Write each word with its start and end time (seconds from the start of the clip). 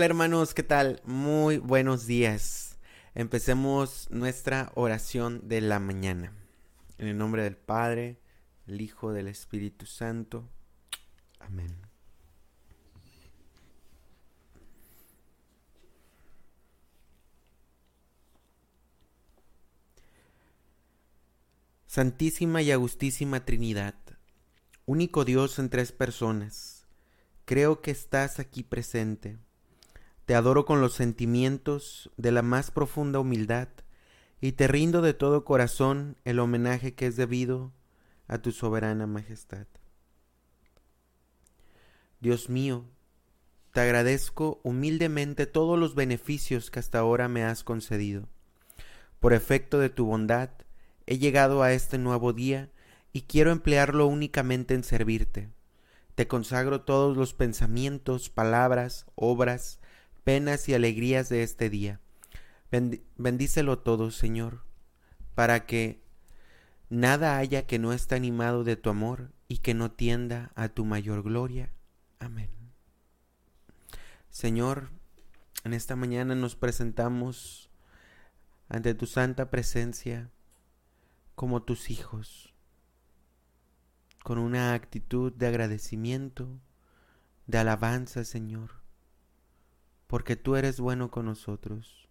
Hola 0.00 0.06
hermanos, 0.06 0.54
¿qué 0.54 0.62
tal? 0.62 1.02
Muy 1.04 1.58
buenos 1.58 2.06
días. 2.06 2.78
Empecemos 3.14 4.08
nuestra 4.10 4.72
oración 4.74 5.46
de 5.46 5.60
la 5.60 5.78
mañana. 5.78 6.32
En 6.96 7.06
el 7.06 7.18
nombre 7.18 7.42
del 7.42 7.58
Padre, 7.58 8.18
el 8.66 8.80
Hijo, 8.80 9.12
del 9.12 9.28
Espíritu 9.28 9.84
Santo. 9.84 10.48
Amén. 11.38 11.76
Santísima 21.86 22.62
y 22.62 22.72
Agustísima 22.72 23.44
Trinidad, 23.44 23.96
único 24.86 25.26
Dios 25.26 25.58
en 25.58 25.68
tres 25.68 25.92
personas, 25.92 26.86
creo 27.44 27.82
que 27.82 27.90
estás 27.90 28.38
aquí 28.38 28.62
presente 28.62 29.36
te 30.30 30.36
adoro 30.36 30.64
con 30.64 30.80
los 30.80 30.92
sentimientos 30.92 32.08
de 32.16 32.30
la 32.30 32.42
más 32.42 32.70
profunda 32.70 33.18
humildad 33.18 33.66
y 34.40 34.52
te 34.52 34.68
rindo 34.68 35.02
de 35.02 35.12
todo 35.12 35.44
corazón 35.44 36.18
el 36.24 36.38
homenaje 36.38 36.94
que 36.94 37.08
es 37.08 37.16
debido 37.16 37.72
a 38.28 38.38
tu 38.38 38.52
soberana 38.52 39.08
majestad. 39.08 39.66
Dios 42.20 42.48
mío, 42.48 42.84
te 43.72 43.80
agradezco 43.80 44.60
humildemente 44.62 45.46
todos 45.46 45.76
los 45.76 45.96
beneficios 45.96 46.70
que 46.70 46.78
hasta 46.78 47.00
ahora 47.00 47.26
me 47.26 47.42
has 47.42 47.64
concedido. 47.64 48.28
Por 49.18 49.32
efecto 49.32 49.80
de 49.80 49.90
tu 49.90 50.06
bondad, 50.06 50.50
he 51.06 51.18
llegado 51.18 51.64
a 51.64 51.72
este 51.72 51.98
nuevo 51.98 52.32
día 52.32 52.70
y 53.12 53.22
quiero 53.22 53.50
emplearlo 53.50 54.06
únicamente 54.06 54.74
en 54.74 54.84
servirte. 54.84 55.48
Te 56.14 56.28
consagro 56.28 56.82
todos 56.82 57.16
los 57.16 57.34
pensamientos, 57.34 58.30
palabras, 58.30 59.06
obras, 59.16 59.79
penas 60.24 60.68
y 60.68 60.74
alegrías 60.74 61.28
de 61.28 61.42
este 61.42 61.70
día. 61.70 62.00
bendícelo 63.16 63.78
todo, 63.78 64.10
Señor, 64.10 64.64
para 65.34 65.66
que 65.66 66.02
nada 66.88 67.36
haya 67.36 67.66
que 67.66 67.78
no 67.78 67.92
esté 67.92 68.14
animado 68.14 68.64
de 68.64 68.76
tu 68.76 68.90
amor 68.90 69.32
y 69.48 69.58
que 69.58 69.74
no 69.74 69.90
tienda 69.90 70.52
a 70.54 70.68
tu 70.68 70.84
mayor 70.84 71.22
gloria. 71.22 71.72
Amén. 72.18 72.50
Señor, 74.28 74.90
en 75.64 75.74
esta 75.74 75.96
mañana 75.96 76.34
nos 76.34 76.54
presentamos 76.54 77.70
ante 78.68 78.94
tu 78.94 79.06
santa 79.06 79.50
presencia 79.50 80.30
como 81.34 81.62
tus 81.62 81.90
hijos, 81.90 82.54
con 84.22 84.38
una 84.38 84.74
actitud 84.74 85.32
de 85.32 85.46
agradecimiento, 85.48 86.60
de 87.46 87.58
alabanza, 87.58 88.24
Señor 88.24 88.79
porque 90.10 90.34
tú 90.34 90.56
eres 90.56 90.80
bueno 90.80 91.08
con 91.12 91.26
nosotros. 91.26 92.08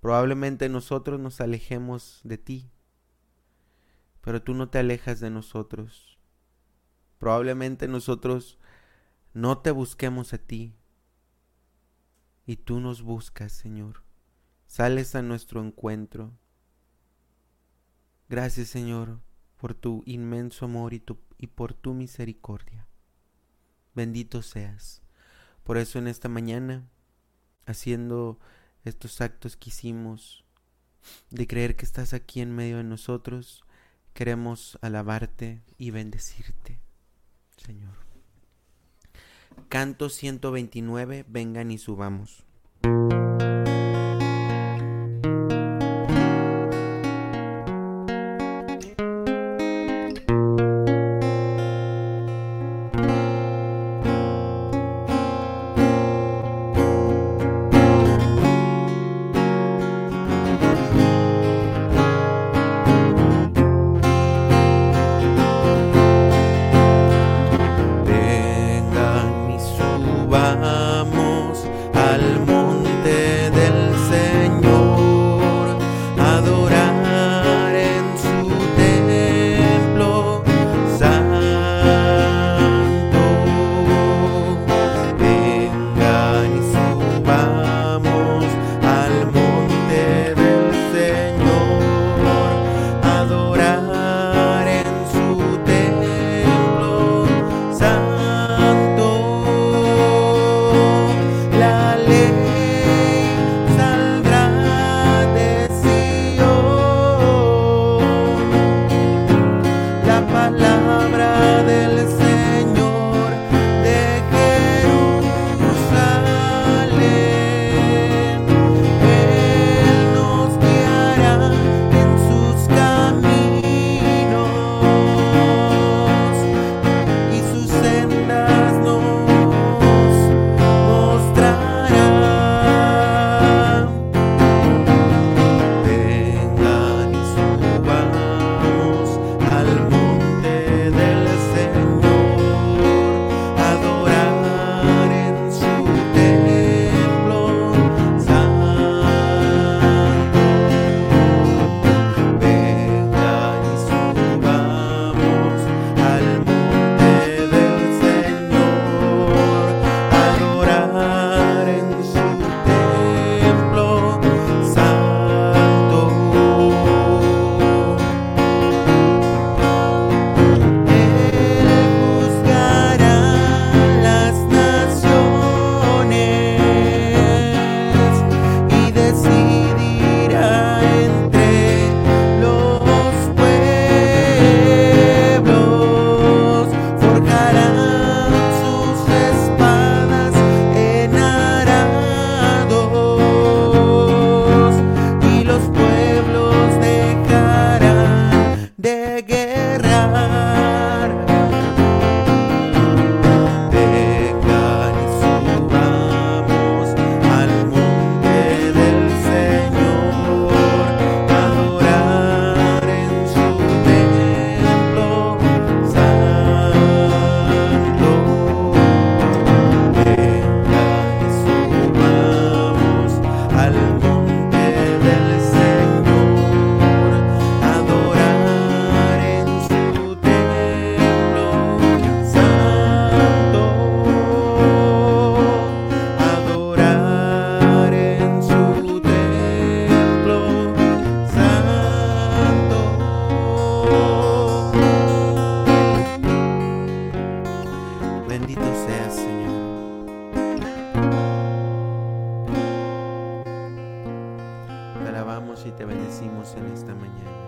Probablemente 0.00 0.68
nosotros 0.68 1.18
nos 1.18 1.40
alejemos 1.40 2.20
de 2.22 2.36
ti, 2.36 2.70
pero 4.20 4.42
tú 4.42 4.52
no 4.52 4.68
te 4.68 4.78
alejas 4.78 5.18
de 5.18 5.30
nosotros. 5.30 6.18
Probablemente 7.16 7.88
nosotros 7.88 8.58
no 9.32 9.56
te 9.56 9.70
busquemos 9.70 10.34
a 10.34 10.38
ti, 10.38 10.76
y 12.44 12.56
tú 12.56 12.78
nos 12.78 13.00
buscas, 13.00 13.52
Señor. 13.52 14.02
Sales 14.66 15.14
a 15.14 15.22
nuestro 15.22 15.64
encuentro. 15.64 16.36
Gracias, 18.28 18.68
Señor, 18.68 19.22
por 19.56 19.72
tu 19.72 20.02
inmenso 20.04 20.66
amor 20.66 20.92
y, 20.92 21.02
y 21.38 21.46
por 21.46 21.72
tu 21.72 21.94
misericordia. 21.94 22.86
Bendito 23.94 24.42
seas. 24.42 25.01
Por 25.64 25.78
eso 25.78 25.98
en 25.98 26.08
esta 26.08 26.28
mañana, 26.28 26.88
haciendo 27.66 28.38
estos 28.84 29.20
actos 29.20 29.56
que 29.56 29.70
hicimos, 29.70 30.44
de 31.30 31.46
creer 31.46 31.76
que 31.76 31.84
estás 31.84 32.12
aquí 32.12 32.40
en 32.40 32.54
medio 32.54 32.78
de 32.78 32.84
nosotros, 32.84 33.64
queremos 34.14 34.78
alabarte 34.82 35.62
y 35.78 35.90
bendecirte, 35.90 36.80
Señor. 37.56 37.94
Canto 39.68 40.08
129, 40.08 41.24
vengan 41.28 41.70
y 41.70 41.78
subamos. 41.78 42.44
Bendito 248.54 248.86
seas, 248.86 249.14
Señor. 249.14 249.50
Te 255.02 255.08
alabamos 255.08 255.64
y 255.64 255.70
te 255.70 255.86
bendecimos 255.86 256.54
en 256.56 256.66
esta 256.66 256.94
mañana. 256.94 257.41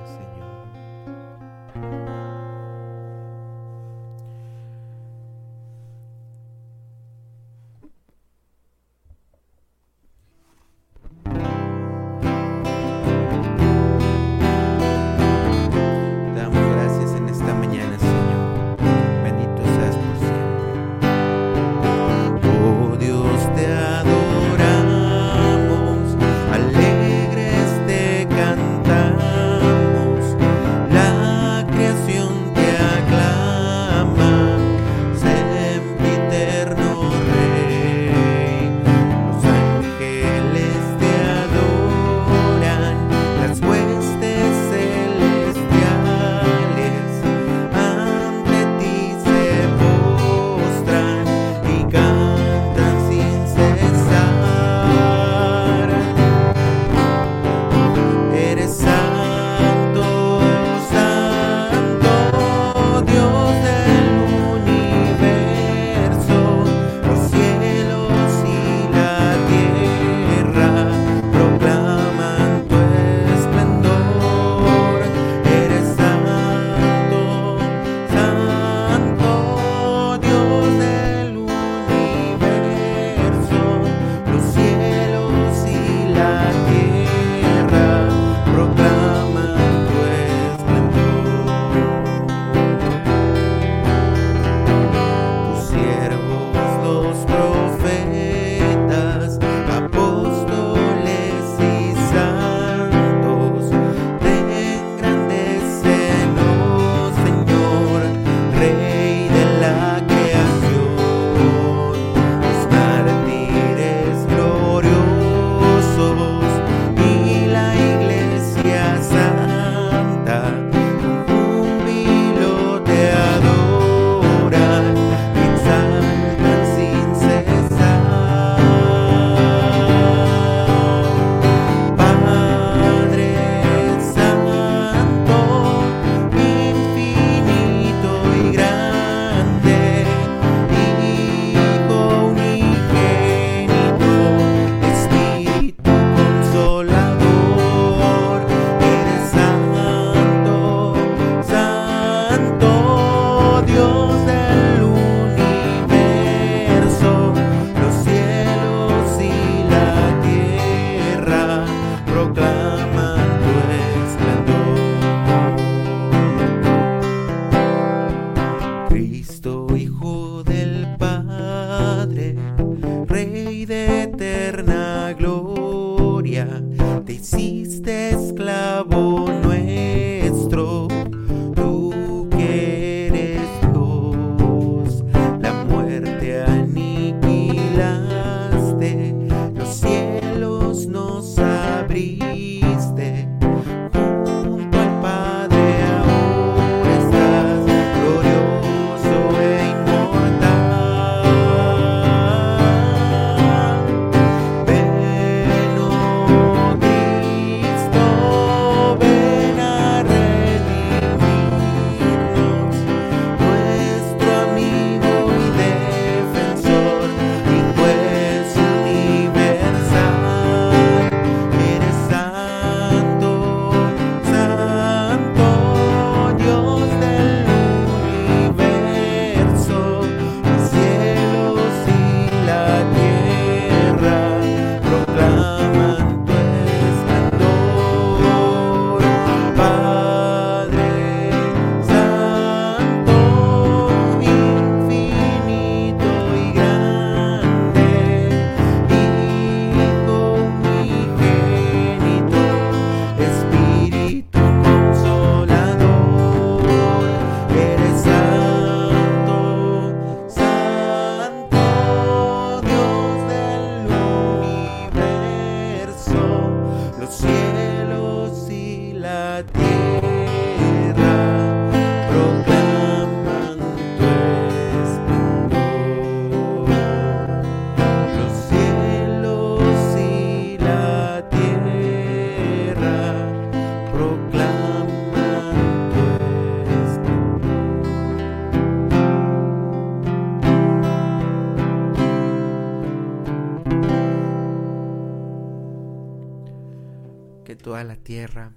Toda 297.57 297.85
la 297.85 297.97
tierra, 297.97 298.53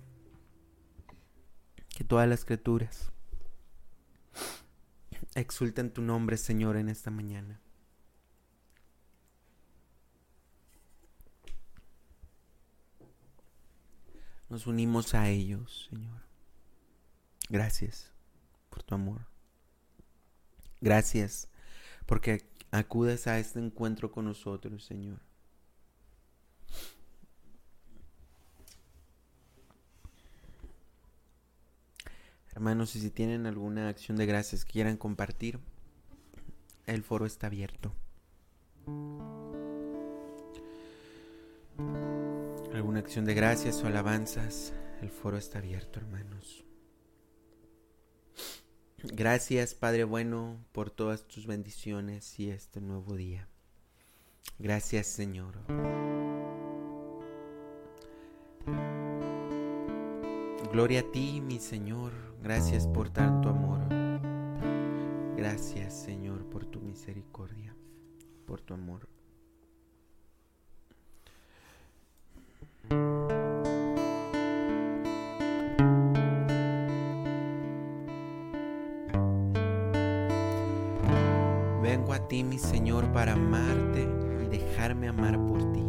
que 1.89 2.04
todas 2.04 2.27
las 2.27 2.46
criaturas 2.46 3.12
exulta 5.36 5.82
en 5.82 5.92
tu 5.92 6.01
nombre, 6.01 6.38
Señor, 6.38 6.77
en 6.77 6.89
esta 6.89 7.12
mañana. 7.12 7.60
Nos 14.50 14.66
unimos 14.66 15.13
a 15.13 15.30
ellos, 15.30 15.88
Señor. 15.89 16.22
Gracias 17.50 18.13
por 18.70 18.84
tu 18.84 18.96
amor. 18.96 19.27
Gracias 20.80 21.50
porque 22.06 22.48
acudes 22.72 23.27
a 23.27 23.39
este 23.39 23.60
encuentro 23.60 24.12
con 24.12 24.25
nosotros, 24.25 24.86
Señor. 24.86 25.27
Hermanos, 32.58 32.96
y 32.96 33.02
si 33.02 33.12
tienen 33.12 33.46
alguna 33.46 33.88
acción 33.88 34.18
de 34.18 34.26
gracias 34.26 34.66
que 34.66 34.72
quieran 34.72 34.98
compartir, 34.98 35.60
el 36.88 37.04
foro 37.04 37.28
está 37.28 37.46
abierto. 37.46 37.94
Alguna 42.74 43.00
acción 43.00 43.26
de 43.26 43.36
gracias 43.36 43.84
o 43.84 43.86
alabanzas, 43.86 44.74
el 45.04 45.12
foro 45.12 45.38
está 45.38 45.60
abierto, 45.60 46.00
hermanos. 46.00 46.64
Gracias, 49.04 49.76
Padre 49.76 50.04
bueno, 50.06 50.58
por 50.72 50.90
todas 50.90 51.28
tus 51.28 51.46
bendiciones 51.46 52.40
y 52.40 52.50
este 52.50 52.82
nuevo 52.82 53.16
día. 53.16 53.48
Gracias, 54.58 55.06
Señor. 55.06 55.60
Gloria 60.72 61.02
a 61.02 61.12
ti, 61.12 61.40
mi 61.40 61.60
Señor. 61.60 62.28
Gracias 62.48 62.88
por 62.88 63.10
tanto 63.10 63.50
amor. 63.50 63.82
Gracias, 65.36 65.94
Señor, 65.94 66.46
por 66.46 66.66
tu 66.66 66.80
misericordia, 66.80 67.75
por 68.46 68.62
tu 68.62 68.74
amor. 68.74 69.10
Vengo 81.82 82.13
a 82.13 82.27
ti, 82.30 82.46
mi 82.46 82.58
Señor, 82.58 83.12
para 83.12 83.34
amarte 83.34 84.08
y 84.46 84.48
dejarme 84.48 85.10
amar 85.10 85.38
por 85.48 85.74
ti. 85.74 85.86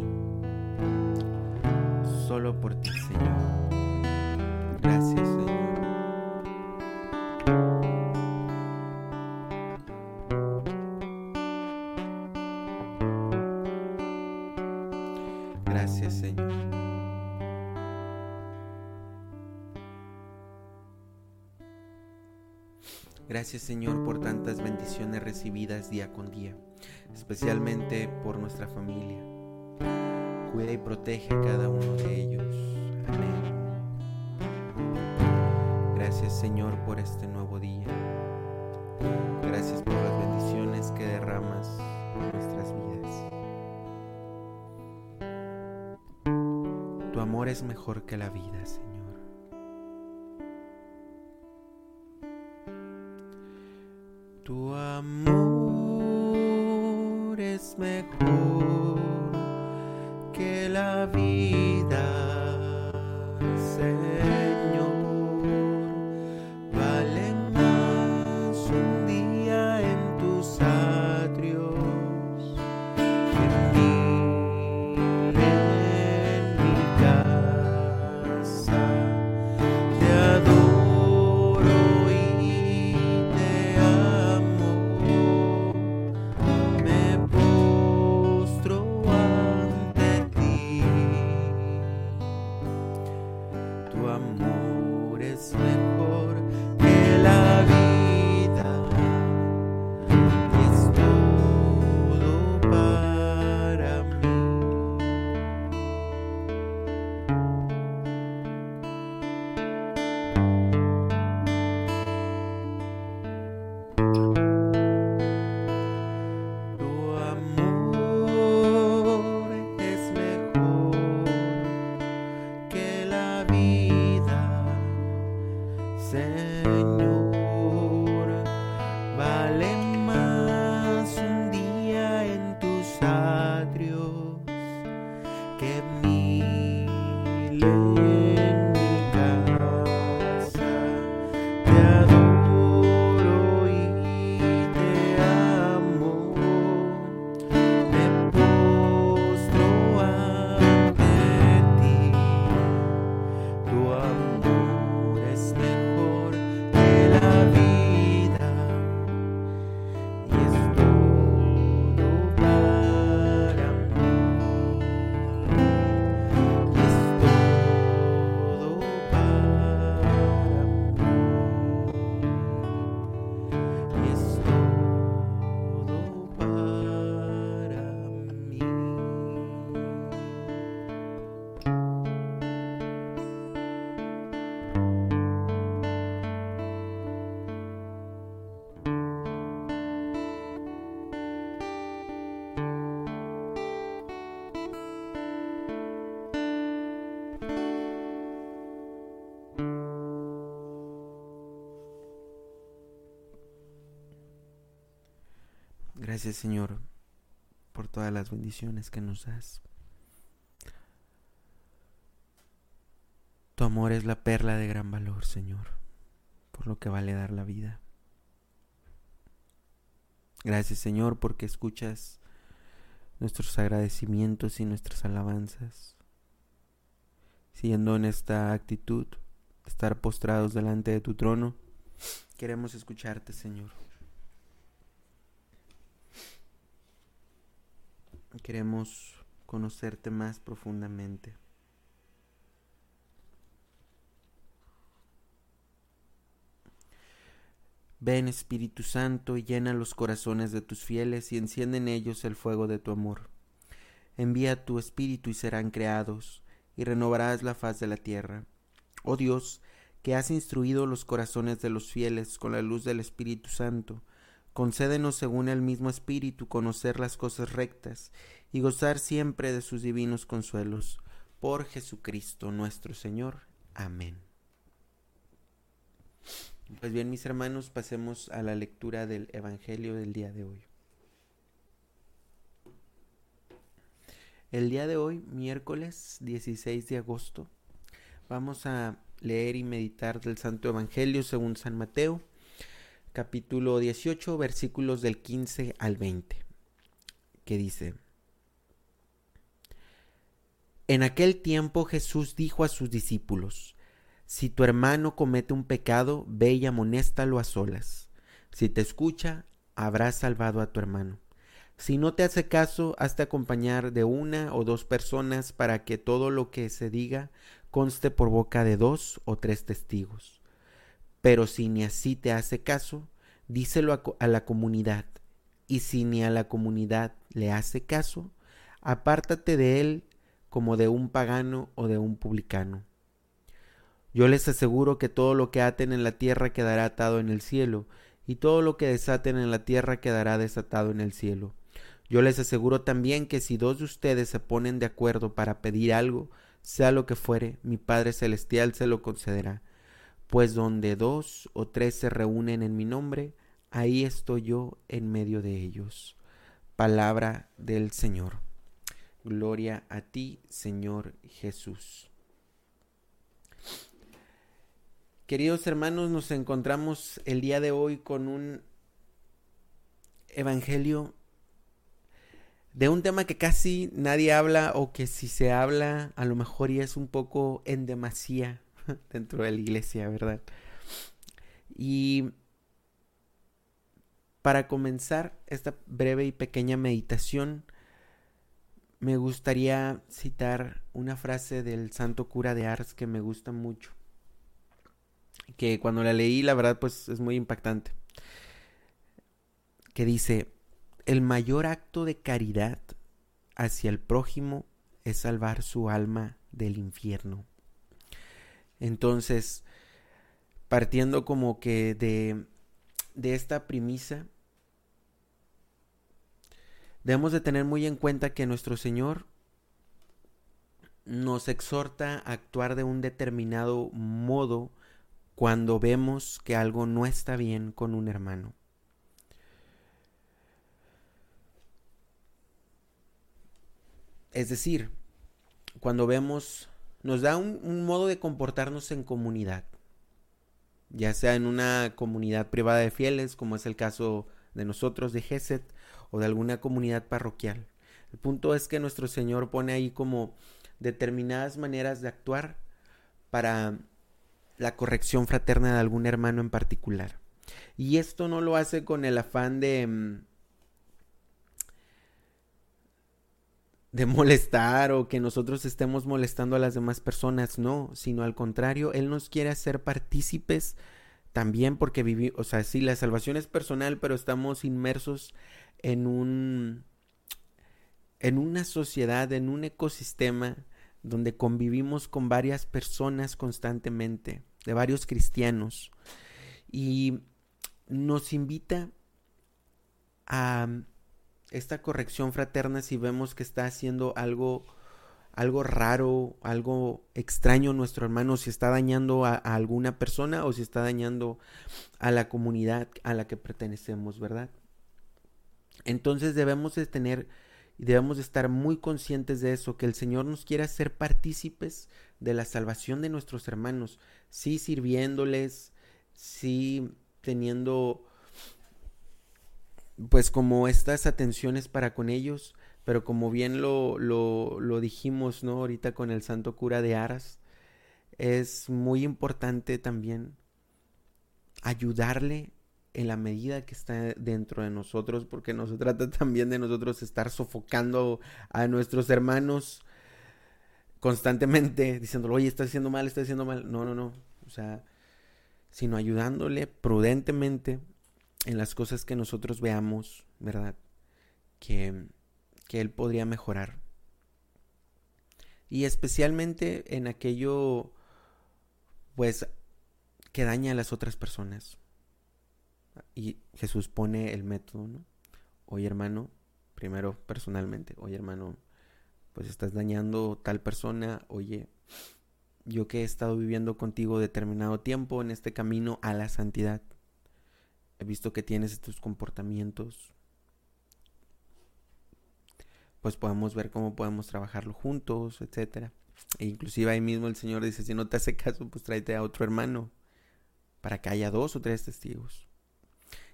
Solo 2.27 2.59
por 2.59 2.75
ti, 2.75 2.91
Gracias 23.49 23.63
Señor 23.63 24.05
por 24.05 24.19
tantas 24.19 24.61
bendiciones 24.61 25.23
recibidas 25.23 25.89
día 25.89 26.13
con 26.13 26.29
día, 26.29 26.55
especialmente 27.11 28.07
por 28.23 28.37
nuestra 28.37 28.67
familia. 28.67 29.23
Cuida 30.53 30.71
y 30.71 30.77
protege 30.77 31.33
a 31.33 31.41
cada 31.41 31.67
uno 31.67 31.93
de 31.93 32.21
ellos. 32.21 32.55
Amén. 33.07 33.41
Gracias 35.95 36.39
Señor 36.39 36.77
por 36.85 36.99
este 36.99 37.25
nuevo 37.25 37.59
día. 37.59 37.87
Gracias 39.41 39.81
por 39.81 39.95
las 39.95 40.19
bendiciones 40.19 40.91
que 40.91 41.07
derramas 41.07 41.75
en 42.21 42.31
nuestras 42.31 42.71
vidas. 42.75 43.15
Tu 47.13 47.19
amor 47.19 47.49
es 47.49 47.63
mejor 47.63 48.05
que 48.05 48.15
la 48.15 48.29
vida, 48.29 48.63
Señor. 48.63 48.88
Amor 57.81 58.38
Gracias 206.19 206.35
Señor 206.35 206.81
por 207.71 207.87
todas 207.87 208.11
las 208.11 208.29
bendiciones 208.29 208.91
que 208.91 208.99
nos 208.99 209.25
das. 209.25 209.61
Tu 213.55 213.63
amor 213.63 213.93
es 213.93 214.03
la 214.03 214.21
perla 214.21 214.57
de 214.57 214.67
gran 214.67 214.91
valor, 214.91 215.23
Señor, 215.23 215.67
por 216.51 216.67
lo 216.67 216.77
que 216.77 216.89
vale 216.89 217.13
dar 217.13 217.31
la 217.31 217.45
vida. 217.45 217.79
Gracias 220.43 220.79
Señor 220.79 221.19
porque 221.19 221.45
escuchas 221.45 222.19
nuestros 223.21 223.57
agradecimientos 223.57 224.59
y 224.59 224.65
nuestras 224.65 225.05
alabanzas. 225.05 225.95
Siguiendo 227.53 227.95
en 227.95 228.03
esta 228.03 228.51
actitud, 228.51 229.07
estar 229.65 230.01
postrados 230.01 230.53
delante 230.53 230.91
de 230.91 230.99
tu 230.99 231.15
trono, 231.15 231.55
queremos 232.35 232.75
escucharte 232.75 233.31
Señor. 233.31 233.88
Queremos 238.37 239.15
conocerte 239.45 240.11
más 240.11 240.39
profundamente. 240.39 241.35
Ven 248.01 248.29
Espíritu 248.29 248.83
Santo 248.83 249.35
y 249.35 249.43
llena 249.43 249.73
los 249.73 249.93
corazones 249.93 250.53
de 250.53 250.61
tus 250.61 250.85
fieles 250.85 251.33
y 251.33 251.37
enciende 251.37 251.77
en 251.77 251.89
ellos 251.89 252.23
el 252.23 252.35
fuego 252.35 252.67
de 252.67 252.79
tu 252.79 252.91
amor. 252.91 253.29
Envía 254.15 254.63
tu 254.63 254.79
Espíritu 254.79 255.29
y 255.29 255.33
serán 255.33 255.69
creados, 255.69 256.41
y 256.77 256.85
renovarás 256.85 257.43
la 257.43 257.55
faz 257.55 257.79
de 257.79 257.87
la 257.87 257.97
tierra. 257.97 258.45
Oh 259.03 259.17
Dios, 259.17 259.61
que 260.01 260.15
has 260.15 260.31
instruido 260.31 260.85
los 260.85 261.03
corazones 261.03 261.59
de 261.59 261.69
los 261.69 261.91
fieles 261.91 262.37
con 262.37 262.53
la 262.53 262.61
luz 262.61 262.85
del 262.85 263.01
Espíritu 263.01 263.49
Santo, 263.49 264.01
concédenos 264.59 265.15
según 265.15 265.47
el 265.47 265.61
mismo 265.61 265.89
Espíritu 265.89 266.49
conocer 266.49 266.99
las 266.99 267.15
cosas 267.15 267.53
rectas 267.53 268.11
y 268.51 268.59
gozar 268.59 268.99
siempre 268.99 269.53
de 269.53 269.61
sus 269.61 269.81
divinos 269.81 270.25
consuelos. 270.25 270.99
Por 271.39 271.63
Jesucristo 271.63 272.51
nuestro 272.51 272.93
Señor. 272.93 273.43
Amén. 273.73 274.17
Pues 276.81 276.91
bien, 276.91 277.09
mis 277.09 277.25
hermanos, 277.25 277.69
pasemos 277.69 278.27
a 278.31 278.43
la 278.43 278.53
lectura 278.53 279.07
del 279.07 279.29
Evangelio 279.31 279.95
del 279.95 280.11
día 280.11 280.33
de 280.33 280.43
hoy. 280.43 280.61
El 284.51 284.69
día 284.69 284.87
de 284.87 284.97
hoy, 284.97 285.19
miércoles 285.31 286.17
16 286.19 286.85
de 286.89 286.97
agosto, 286.97 287.47
vamos 288.27 288.65
a 288.65 288.97
leer 289.21 289.55
y 289.55 289.63
meditar 289.63 290.19
del 290.19 290.37
Santo 290.37 290.67
Evangelio 290.67 291.23
según 291.23 291.55
San 291.55 291.77
Mateo, 291.77 292.21
capítulo 293.11 293.79
18, 293.79 294.37
versículos 294.37 295.01
del 295.01 295.21
15 295.21 295.75
al 295.79 295.97
20, 295.97 296.37
que 297.45 297.57
dice, 297.57 297.95
En 300.87 301.03
aquel 301.03 301.41
tiempo 301.41 301.85
Jesús 301.85 302.35
dijo 302.35 302.63
a 302.63 302.67
sus 302.67 302.89
discípulos, 302.89 303.75
si 304.25 304.51
tu 304.51 304.63
hermano 304.63 305.15
comete 305.15 305.55
un 305.55 305.63
pecado, 305.63 306.23
ve 306.27 306.53
y 306.53 306.67
amonéstalo 306.67 307.39
a 307.39 307.43
solas. 307.43 308.11
Si 308.51 308.69
te 308.69 308.79
escucha, 308.79 309.45
habrás 309.73 310.19
salvado 310.19 310.61
a 310.61 310.71
tu 310.71 310.79
hermano. 310.79 311.17
Si 311.77 311.97
no 311.97 312.13
te 312.13 312.23
hace 312.23 312.47
caso, 312.47 312.95
hazte 312.99 313.23
acompañar 313.23 313.91
de 313.91 314.03
una 314.03 314.53
o 314.53 314.63
dos 314.63 314.85
personas 314.85 315.51
para 315.51 315.83
que 315.83 315.97
todo 315.97 316.29
lo 316.29 316.51
que 316.51 316.69
se 316.69 316.91
diga 316.91 317.31
conste 317.71 318.11
por 318.11 318.29
boca 318.29 318.63
de 318.63 318.77
dos 318.77 319.19
o 319.25 319.37
tres 319.37 319.65
testigos. 319.65 320.38
Pero 321.21 321.47
si 321.47 321.69
ni 321.69 321.83
así 321.83 322.15
te 322.15 322.31
hace 322.31 322.61
caso, 322.61 323.07
díselo 323.47 323.93
a, 324.19 324.27
la 324.27 324.45
comunidad. 324.45 325.05
Y 325.67 325.79
si 325.79 326.05
ni 326.05 326.23
a 326.23 326.29
la 326.29 326.47
comunidad 326.47 327.13
le 327.33 327.51
hace 327.51 327.85
caso, 327.85 328.31
apártate 328.81 329.57
de 329.57 329.81
él 329.81 330.03
como 330.49 330.77
de 330.77 330.87
un 330.87 331.09
pagano 331.09 331.69
o 331.75 331.87
de 331.87 331.97
un 331.97 332.15
publicano 332.15 332.83
yo 334.13 334.27
les 334.27 334.47
aseguro 334.47 334.97
que 334.97 335.09
todo 335.09 335.35
lo 335.35 335.51
que 335.51 335.61
aten 335.61 335.93
en 335.93 336.03
la 336.03 336.13
tierra 336.13 336.51
quedará 336.51 336.85
atado 336.85 337.19
en 337.19 337.29
el 337.29 337.41
cielo, 337.41 337.85
y 338.25 338.35
todo 338.35 338.61
lo 338.61 338.77
que 338.77 338.87
desaten 338.87 339.37
en 339.37 339.51
la 339.51 339.65
tierra 339.65 339.99
quedará 339.99 340.37
desatado 340.37 340.91
en 340.91 341.01
el 341.01 341.13
cielo. 341.13 341.53
Yo 342.09 342.21
les 342.21 342.39
aseguro 342.39 342.81
también 342.81 343.27
que 343.27 343.39
si 343.39 343.57
dos 343.57 343.79
de 343.79 343.85
ustedes 343.85 344.29
se 344.29 344.39
ponen 344.39 344.79
de 344.79 344.87
acuerdo 344.87 345.35
para 345.35 345.61
pedir 345.61 345.93
algo, 345.93 346.29
sea 346.61 346.91
lo 346.91 347.05
que 347.05 347.15
fuere, 347.15 347.57
mi 347.63 347.77
Padre 347.77 348.13
Celestial 348.13 348.73
se 348.73 348.87
lo 348.87 349.01
concederá. 349.01 349.61
Pues 350.29 350.53
donde 350.53 350.95
dos 350.95 351.49
o 351.53 351.67
tres 351.67 351.95
se 351.95 352.07
reúnen 352.07 352.61
en 352.61 352.75
mi 352.75 352.85
nombre, 352.85 353.33
ahí 353.71 354.05
estoy 354.05 354.43
yo 354.43 354.77
en 354.87 355.11
medio 355.11 355.41
de 355.41 355.55
ellos. 355.55 356.15
Palabra 356.75 357.49
del 357.57 357.89
Señor. 357.89 358.37
Gloria 359.23 359.85
a 359.89 360.01
ti, 360.01 360.39
Señor 360.47 361.15
Jesús. 361.27 362.11
Queridos 365.25 365.65
hermanos, 365.65 366.11
nos 366.11 366.29
encontramos 366.29 367.19
el 367.25 367.41
día 367.41 367.59
de 367.59 367.71
hoy 367.71 367.97
con 367.97 368.27
un 368.27 368.61
evangelio 370.27 371.15
de 372.73 372.87
un 372.87 373.01
tema 373.01 373.25
que 373.25 373.39
casi 373.39 373.89
nadie 373.93 374.31
habla 374.31 374.73
o 374.75 374.93
que 374.93 375.07
si 375.07 375.27
se 375.27 375.51
habla 375.51 376.13
a 376.15 376.25
lo 376.25 376.35
mejor 376.35 376.69
ya 376.69 376.83
es 376.83 376.97
un 376.97 377.07
poco 377.07 377.63
en 377.65 377.87
demasía 377.87 378.61
dentro 379.09 379.43
de 379.43 379.51
la 379.51 379.59
iglesia, 379.59 380.07
¿verdad? 380.09 380.41
Y 381.75 382.31
para 384.41 384.67
comenzar 384.67 385.39
esta 385.47 385.75
breve 385.85 386.25
y 386.25 386.31
pequeña 386.31 386.77
meditación, 386.77 387.65
me 388.99 389.17
gustaría 389.17 390.01
citar 390.09 390.83
una 390.93 391.15
frase 391.15 391.63
del 391.63 391.91
santo 391.91 392.27
cura 392.27 392.55
de 392.55 392.67
Ars 392.67 392.93
que 392.93 393.07
me 393.07 393.21
gusta 393.21 393.51
mucho 393.51 393.91
que 395.57 395.79
cuando 395.79 396.03
la 396.03 396.13
leí, 396.13 396.41
la 396.41 396.53
verdad, 396.53 396.79
pues 396.79 397.09
es 397.09 397.19
muy 397.19 397.35
impactante. 397.35 397.91
Que 399.93 400.05
dice, 400.05 400.53
el 401.05 401.21
mayor 401.21 401.65
acto 401.65 402.05
de 402.05 402.17
caridad 402.17 402.79
hacia 403.55 403.89
el 403.89 403.99
prójimo 403.99 404.65
es 405.03 405.17
salvar 405.17 405.61
su 405.61 405.89
alma 405.89 406.37
del 406.51 406.77
infierno. 406.77 407.45
Entonces, 408.79 409.63
partiendo 410.67 411.25
como 411.25 411.59
que 411.59 411.95
de, 411.95 412.45
de 413.15 413.35
esta 413.35 413.67
premisa, 413.67 414.25
debemos 417.03 417.31
de 417.31 417.41
tener 417.41 417.65
muy 417.65 417.85
en 417.85 417.95
cuenta 417.95 418.33
que 418.33 418.45
nuestro 418.45 418.77
Señor 418.77 419.25
nos 421.05 421.47
exhorta 421.47 422.21
a 422.25 422.33
actuar 422.33 422.75
de 422.75 422.83
un 422.83 423.01
determinado 423.01 423.89
modo 423.91 424.71
cuando 425.35 425.79
vemos 425.79 426.39
que 426.43 426.55
algo 426.55 426.85
no 426.85 427.05
está 427.05 427.35
bien 427.35 427.71
con 427.71 427.95
un 427.95 428.07
hermano. 428.07 428.53
Es 434.31 434.49
decir, 434.49 434.91
cuando 435.79 436.05
vemos, 436.05 436.68
nos 437.01 437.21
da 437.21 437.37
un, 437.37 437.85
modo 437.85 438.07
de 438.07 438.19
comportarnos 438.19 438.91
en 438.91 439.03
comunidad, 439.03 439.63
ya 440.89 441.13
sea 441.13 441.35
en 441.35 441.45
una 441.45 441.93
comunidad 441.95 442.49
privada 442.49 442.79
de 442.79 442.91
fieles, 442.91 443.35
como 443.35 443.55
es 443.55 443.65
el 443.65 443.75
caso 443.75 444.27
de 444.53 444.65
nosotros 444.65 445.13
de 445.13 445.21
Geset, 445.21 445.73
o 446.11 446.19
de 446.19 446.25
alguna 446.25 446.59
comunidad 446.59 447.07
parroquial. 447.07 447.67
El 448.11 448.19
punto 448.19 448.55
es 448.55 448.67
que 448.67 448.79
nuestro 448.79 449.07
Señor 449.07 449.51
pone 449.51 449.73
ahí 449.73 449.91
como 449.91 450.35
determinadas 450.79 451.57
maneras 451.57 452.01
de 452.01 452.07
actuar 452.07 452.57
para 453.29 453.77
la 454.57 454.75
corrección 454.75 455.27
fraterna 455.27 455.73
de 455.73 455.79
algún 455.79 456.05
hermano 456.05 456.41
en 456.41 456.49
particular. 456.49 457.19
Y 457.77 457.97
esto 457.97 458.27
no 458.27 458.41
lo 458.41 458.55
hace 458.55 458.83
con 458.83 459.05
el 459.05 459.17
afán 459.17 459.59
de... 459.59 460.19
de 463.91 464.05
molestar 464.05 464.91
o 464.91 465.07
que 465.07 465.19
nosotros 465.19 465.65
estemos 465.65 466.05
molestando 466.05 466.55
a 466.55 466.59
las 466.59 466.73
demás 466.73 466.99
personas, 466.99 467.57
no, 467.57 467.89
sino 467.93 468.23
al 468.23 468.35
contrario, 468.35 468.93
Él 468.93 469.09
nos 469.09 469.29
quiere 469.29 469.49
hacer 469.49 469.83
partícipes 469.83 470.75
también 471.33 471.77
porque 471.77 472.03
vivimos, 472.03 472.39
o 472.39 472.43
sea, 472.43 472.63
sí, 472.63 472.81
la 472.81 472.95
salvación 472.95 473.37
es 473.37 473.47
personal, 473.47 473.97
pero 473.99 474.15
estamos 474.15 474.65
inmersos 474.65 475.33
en 475.79 476.05
un, 476.05 476.83
en 478.19 478.37
una 478.37 478.63
sociedad, 478.63 479.31
en 479.31 479.49
un 479.49 479.63
ecosistema 479.63 480.57
donde 481.01 481.35
convivimos 481.35 482.07
con 482.07 482.29
varias 482.29 482.65
personas 482.65 483.35
constantemente 483.35 484.43
de 484.65 484.73
varios 484.73 485.05
cristianos 485.05 485.91
y 486.71 487.21
nos 487.87 488.33
invita 488.33 488.91
a 490.27 490.67
esta 491.51 491.81
corrección 491.81 492.33
fraterna 492.33 492.81
si 492.81 492.97
vemos 492.97 493.35
que 493.35 493.43
está 493.43 493.65
haciendo 493.65 494.13
algo 494.15 494.65
algo 495.33 495.63
raro, 495.63 496.35
algo 496.41 497.07
extraño 497.13 497.71
nuestro 497.71 498.05
hermano, 498.05 498.35
si 498.35 498.49
está 498.49 498.69
dañando 498.69 499.25
a, 499.25 499.35
alguna 499.35 499.97
persona 499.97 500.43
o 500.43 500.51
si 500.51 500.61
está 500.61 500.81
dañando 500.81 501.39
a 501.97 502.11
la 502.11 502.27
comunidad 502.27 502.89
a 503.03 503.13
la 503.13 503.25
que 503.25 503.37
pertenecemos, 503.37 504.19
¿verdad? 504.19 504.49
Entonces 505.85 506.35
debemos 506.35 506.75
de 506.75 506.85
tener 506.87 507.27
y 507.77 507.85
debemos 507.85 508.17
de 508.17 508.23
estar 508.23 508.49
muy 508.49 508.77
conscientes 508.77 509.39
de 509.39 509.53
eso, 509.53 509.77
que 509.77 509.85
el 509.85 509.93
Señor 509.93 510.25
nos 510.25 510.43
quiere 510.43 510.63
hacer 510.63 510.97
partícipes 510.97 511.87
de 512.19 512.33
la 512.33 512.43
salvación 512.43 513.01
de 513.01 513.07
nuestros 513.07 513.47
hermanos, 513.47 513.97
sí 514.29 514.59
sirviéndoles, 514.59 515.71
sí 516.11 516.91
teniendo 517.21 518.05
pues 520.07 520.31
como 520.31 520.67
estas 520.67 521.05
atenciones 521.05 521.67
para 521.67 521.93
con 521.93 522.09
ellos, 522.09 522.55
pero 522.85 523.03
como 523.03 523.31
bien 523.31 523.61
lo, 523.61 523.97
lo, 523.99 524.79
dijimos, 524.79 525.43
¿no? 525.43 525.53
Ahorita 525.53 525.93
con 525.93 526.11
el 526.11 526.23
santo 526.23 526.55
cura 526.55 526.81
de 526.81 526.95
Aras, 526.95 527.39
es 528.17 528.69
muy 528.69 529.03
importante 529.03 529.77
también 529.77 530.35
ayudarle 531.61 532.51
en 532.93 533.07
la 533.07 533.17
medida 533.17 533.65
que 533.65 533.75
está 533.75 534.13
dentro 534.15 534.63
de 534.63 534.69
nosotros, 534.69 535.25
porque 535.25 535.53
no 535.53 535.67
se 535.67 535.77
trata 535.77 536.09
también 536.09 536.49
de 536.49 536.59
nosotros 536.59 537.03
estar 537.03 537.29
sofocando 537.29 538.19
a 538.49 538.67
nuestros 538.67 539.09
hermanos 539.09 539.81
constantemente 540.99 541.99
diciéndole, 541.99 542.35
oye, 542.35 542.47
estás 542.47 542.67
haciendo 542.67 542.89
mal, 542.89 543.07
estás 543.07 543.23
haciendo 543.23 543.45
mal. 543.45 543.71
No, 543.71 543.85
no, 543.85 543.95
no. 543.95 544.13
O 544.45 544.49
sea, 544.49 544.83
sino 545.71 545.97
ayudándole 545.97 546.67
prudentemente 546.67 547.79
en 548.45 548.57
las 548.57 548.75
cosas 548.75 549.05
que 549.05 549.15
nosotros 549.15 549.61
veamos, 549.61 550.25
¿verdad? 550.39 550.75
Que, 551.59 552.07
que 552.67 552.81
él 552.81 552.89
podría 552.89 553.25
mejorar. 553.25 553.79
Y 555.69 555.85
especialmente 555.85 556.95
en 556.95 557.07
aquello, 557.07 557.93
pues, 559.15 559.47
que 560.31 560.45
daña 560.45 560.71
a 560.71 560.75
las 560.75 560.93
otras 560.93 561.15
personas. 561.15 561.77
Y 563.13 563.37
Jesús 563.53 563.87
pone 563.87 564.33
el 564.33 564.43
método, 564.43 564.87
¿no? 564.87 565.05
Oye, 565.65 565.85
hermano, 565.85 566.31
primero 566.75 567.19
personalmente, 567.25 567.93
oye, 567.97 568.15
hermano, 568.15 568.55
pues 569.33 569.49
estás 569.49 569.73
dañando 569.73 570.37
tal 570.37 570.61
persona, 570.61 571.25
oye, 571.27 571.67
yo 572.65 572.87
que 572.87 573.01
he 573.01 573.03
estado 573.03 573.37
viviendo 573.37 573.77
contigo 573.77 574.19
determinado 574.19 574.79
tiempo 574.79 575.21
en 575.21 575.29
este 575.29 575.53
camino 575.53 575.99
a 576.01 576.13
la 576.13 576.29
santidad, 576.29 576.81
he 577.99 578.05
visto 578.05 578.33
que 578.33 578.43
tienes 578.43 578.71
estos 578.71 578.99
comportamientos, 578.99 580.13
pues 583.01 583.17
podemos 583.17 583.55
ver 583.55 583.69
cómo 583.69 583.95
podemos 583.95 584.27
trabajarlo 584.27 584.73
juntos, 584.73 585.41
etcétera. 585.41 585.93
E 586.37 586.45
inclusive 586.45 586.91
ahí 586.91 587.01
mismo 587.01 587.27
el 587.27 587.35
Señor 587.35 587.63
dice, 587.63 587.83
si 587.83 587.93
no 587.93 588.07
te 588.07 588.17
hace 588.17 588.35
caso, 588.35 588.67
pues 588.69 588.83
tráete 588.83 589.15
a 589.15 589.23
otro 589.23 589.45
hermano 589.45 589.91
para 590.81 591.01
que 591.01 591.09
haya 591.09 591.31
dos 591.31 591.55
o 591.55 591.61
tres 591.61 591.83
testigos. 591.83 592.47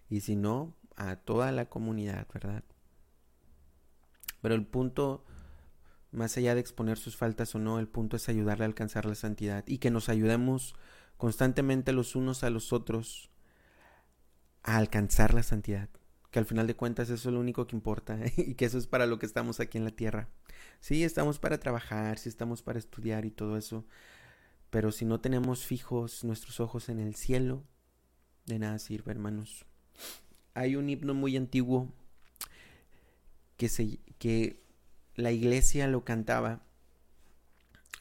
Y 0.09 0.21
si 0.21 0.35
no, 0.35 0.75
a 0.95 1.15
toda 1.15 1.51
la 1.51 1.69
comunidad, 1.69 2.27
¿verdad? 2.33 2.63
Pero 4.41 4.55
el 4.55 4.65
punto 4.65 5.25
más 6.11 6.37
allá 6.37 6.55
de 6.55 6.61
exponer 6.61 6.97
sus 6.97 7.17
faltas 7.17 7.53
o 7.55 7.59
no, 7.59 7.79
el 7.79 7.87
punto 7.87 8.15
es 8.15 8.29
ayudarle 8.29 8.63
a 8.65 8.67
alcanzar 8.67 9.05
la 9.05 9.15
santidad 9.15 9.63
y 9.67 9.79
que 9.79 9.91
nos 9.91 10.09
ayudemos 10.09 10.75
constantemente 11.17 11.91
los 11.91 12.15
unos 12.15 12.43
a 12.43 12.49
los 12.49 12.71
otros 12.73 13.31
a 14.65 14.77
alcanzar 14.77 15.33
la 15.33 15.43
santidad. 15.43 15.89
Que 16.31 16.39
al 16.39 16.45
final 16.45 16.67
de 16.67 16.75
cuentas 16.75 17.09
eso 17.09 17.29
es 17.29 17.33
lo 17.33 17.39
único 17.39 17.67
que 17.67 17.75
importa 17.75 18.19
y 18.37 18.55
que 18.55 18.65
eso 18.65 18.77
es 18.77 18.87
para 18.87 19.05
lo 19.05 19.19
que 19.19 19.25
estamos 19.25 19.59
aquí 19.59 19.77
en 19.77 19.85
la 19.85 19.91
tierra. 19.91 20.27
Sí, 20.81 21.03
estamos 21.03 21.39
para 21.39 21.59
trabajar, 21.59 22.17
sí 22.17 22.27
estamos 22.27 22.61
para 22.61 22.79
estudiar 22.79 23.25
y 23.25 23.31
todo 23.31 23.57
eso, 23.57 23.85
pero 24.69 24.91
si 24.91 25.05
no 25.05 25.21
tenemos 25.21 25.65
fijos 25.65 26.23
nuestros 26.23 26.59
ojos 26.59 26.89
en 26.89 26.99
el 26.99 27.15
cielo, 27.15 27.63
de 28.45 28.59
nada 28.59 28.79
sirve, 28.79 29.11
hermanos. 29.11 29.65
Hay 30.53 30.75
un 30.75 30.89
himno 30.89 31.13
muy 31.13 31.37
antiguo 31.37 31.93
que, 33.57 33.69
se, 33.69 33.99
que 34.17 34.61
la 35.15 35.31
iglesia 35.31 35.87
lo 35.87 36.03
cantaba 36.03 36.63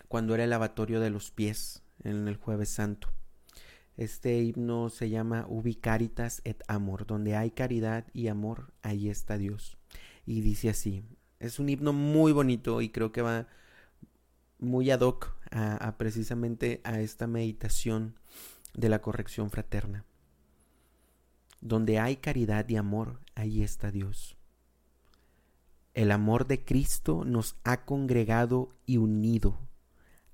cuando 0.09 0.35
era 0.35 0.45
el 0.45 0.51
lavatorio 0.51 1.01
de 1.01 1.11
los 1.11 1.31
pies 1.31 1.83
en 2.03 2.27
el 2.27 2.37
jueves 2.37 2.71
santo. 2.71 3.13
Este 3.97 4.43
himno 4.43 4.89
se 4.89 5.09
llama 5.09 5.47
Ubi 5.49 5.77
Caritas 5.77 6.41
et 6.45 6.63
Amor, 6.67 7.07
donde 7.07 7.37
hay 7.37 7.53
caridad 7.53 8.07
y 8.13 8.29
amor, 8.29 8.73
ahí 8.83 9.09
está 9.09 9.39
Dios. 9.39 9.79
Y 10.27 10.41
dice 10.41 10.69
así, 10.69 11.05
es 11.39 11.59
un 11.59 11.69
himno 11.69 11.93
muy 11.93 12.33
bonito 12.33 12.81
y 12.81 12.89
creo 12.89 13.13
que 13.13 13.23
va 13.23 13.47
muy 14.59 14.91
ad 14.91 15.01
hoc 15.01 15.37
a 15.51 15.97
precisamente 15.99 16.81
a 16.83 17.01
esta 17.01 17.27
meditación 17.29 18.19
de 18.73 18.89
la 18.89 19.01
corrección 19.01 19.51
fraterna. 19.51 20.05
Donde 21.61 21.99
hay 21.99 22.17
caridad 22.17 22.69
y 22.69 22.77
amor, 22.77 23.21
ahí 23.35 23.63
está 23.63 23.91
Dios. 23.91 24.37
El 25.95 26.11
amor 26.11 26.49
de 26.49 26.65
Cristo 26.65 27.25
nos 27.25 27.57
ha 27.63 27.85
congregado 27.85 28.75
y 28.85 28.97
unido. 28.97 29.61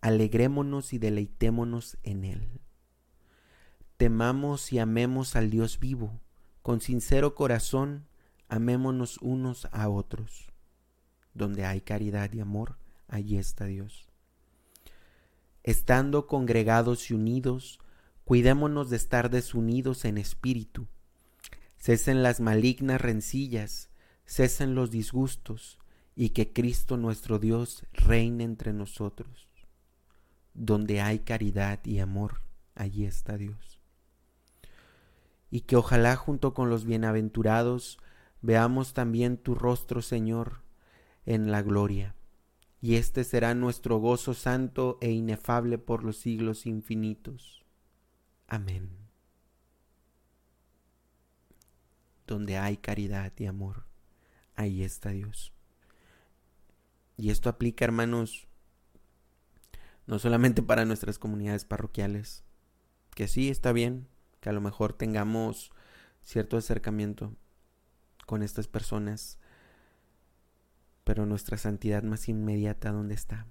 Alegrémonos 0.00 0.94
y 0.94 0.98
deleitémonos 0.98 1.98
en 2.02 2.24
Él. 2.24 2.60
Temamos 4.00 4.72
y 4.72 4.78
amemos 4.78 5.36
al 5.36 5.50
Dios 5.50 5.78
vivo. 5.78 6.22
Con 6.62 6.80
sincero 6.80 7.34
corazón, 7.34 8.06
amémonos 8.48 9.18
unos 9.18 9.68
a 9.72 9.90
otros. 9.90 10.48
Donde 11.34 11.66
hay 11.66 11.82
caridad 11.82 12.32
y 12.32 12.40
amor, 12.40 12.78
allí 13.08 13.36
está 13.36 13.66
Dios. 13.66 14.08
Estando 15.64 16.26
congregados 16.26 17.10
y 17.10 17.14
unidos, 17.14 17.78
cuidémonos 18.24 18.88
de 18.88 18.96
estar 18.96 19.28
desunidos 19.28 20.06
en 20.06 20.16
espíritu. 20.16 20.86
Cesen 21.76 22.22
las 22.22 22.40
malignas 22.40 23.02
rencillas, 23.02 23.90
cesen 24.24 24.74
los 24.74 24.90
disgustos 24.90 25.78
y 26.16 26.30
que 26.30 26.54
Cristo 26.54 26.96
nuestro 26.96 27.38
Dios 27.38 27.84
reine 27.92 28.44
entre 28.44 28.72
nosotros. 28.72 29.50
Donde 30.54 31.02
hay 31.02 31.18
caridad 31.18 31.84
y 31.84 31.98
amor, 31.98 32.40
allí 32.74 33.04
está 33.04 33.36
Dios. 33.36 33.79
Y 35.50 35.62
que 35.62 35.76
ojalá 35.76 36.16
junto 36.16 36.54
con 36.54 36.70
los 36.70 36.84
bienaventurados 36.84 37.98
veamos 38.40 38.94
también 38.94 39.36
tu 39.36 39.54
rostro, 39.54 40.02
Señor, 40.02 40.62
en 41.26 41.50
la 41.50 41.62
gloria. 41.62 42.14
Y 42.80 42.94
este 42.94 43.24
será 43.24 43.54
nuestro 43.54 43.98
gozo 43.98 44.32
santo 44.32 44.98
e 45.00 45.10
inefable 45.10 45.76
por 45.78 46.04
los 46.04 46.16
siglos 46.16 46.66
infinitos. 46.66 47.64
Amén. 48.46 48.90
Donde 52.26 52.56
hay 52.56 52.76
caridad 52.76 53.32
y 53.36 53.46
amor 53.46 53.90
ahí 54.60 54.82
está 54.82 55.10
Dios. 55.10 55.52
Y 57.16 57.30
esto 57.30 57.48
aplica, 57.48 57.84
hermanos, 57.84 58.46
no 60.06 60.18
solamente 60.18 60.62
para 60.62 60.84
nuestras 60.84 61.18
comunidades 61.18 61.64
parroquiales, 61.64 62.44
que 63.14 63.28
sí 63.28 63.48
está 63.48 63.72
bien, 63.72 64.06
que 64.40 64.48
a 64.48 64.52
lo 64.52 64.60
mejor 64.60 64.92
tengamos 64.92 65.70
cierto 66.22 66.56
acercamiento 66.56 67.34
con 68.26 68.42
estas 68.42 68.68
personas, 68.68 69.38
pero 71.04 71.26
nuestra 71.26 71.56
santidad 71.56 72.02
más 72.02 72.28
inmediata, 72.28 72.92
¿dónde 72.92 73.14
está? 73.14 73.46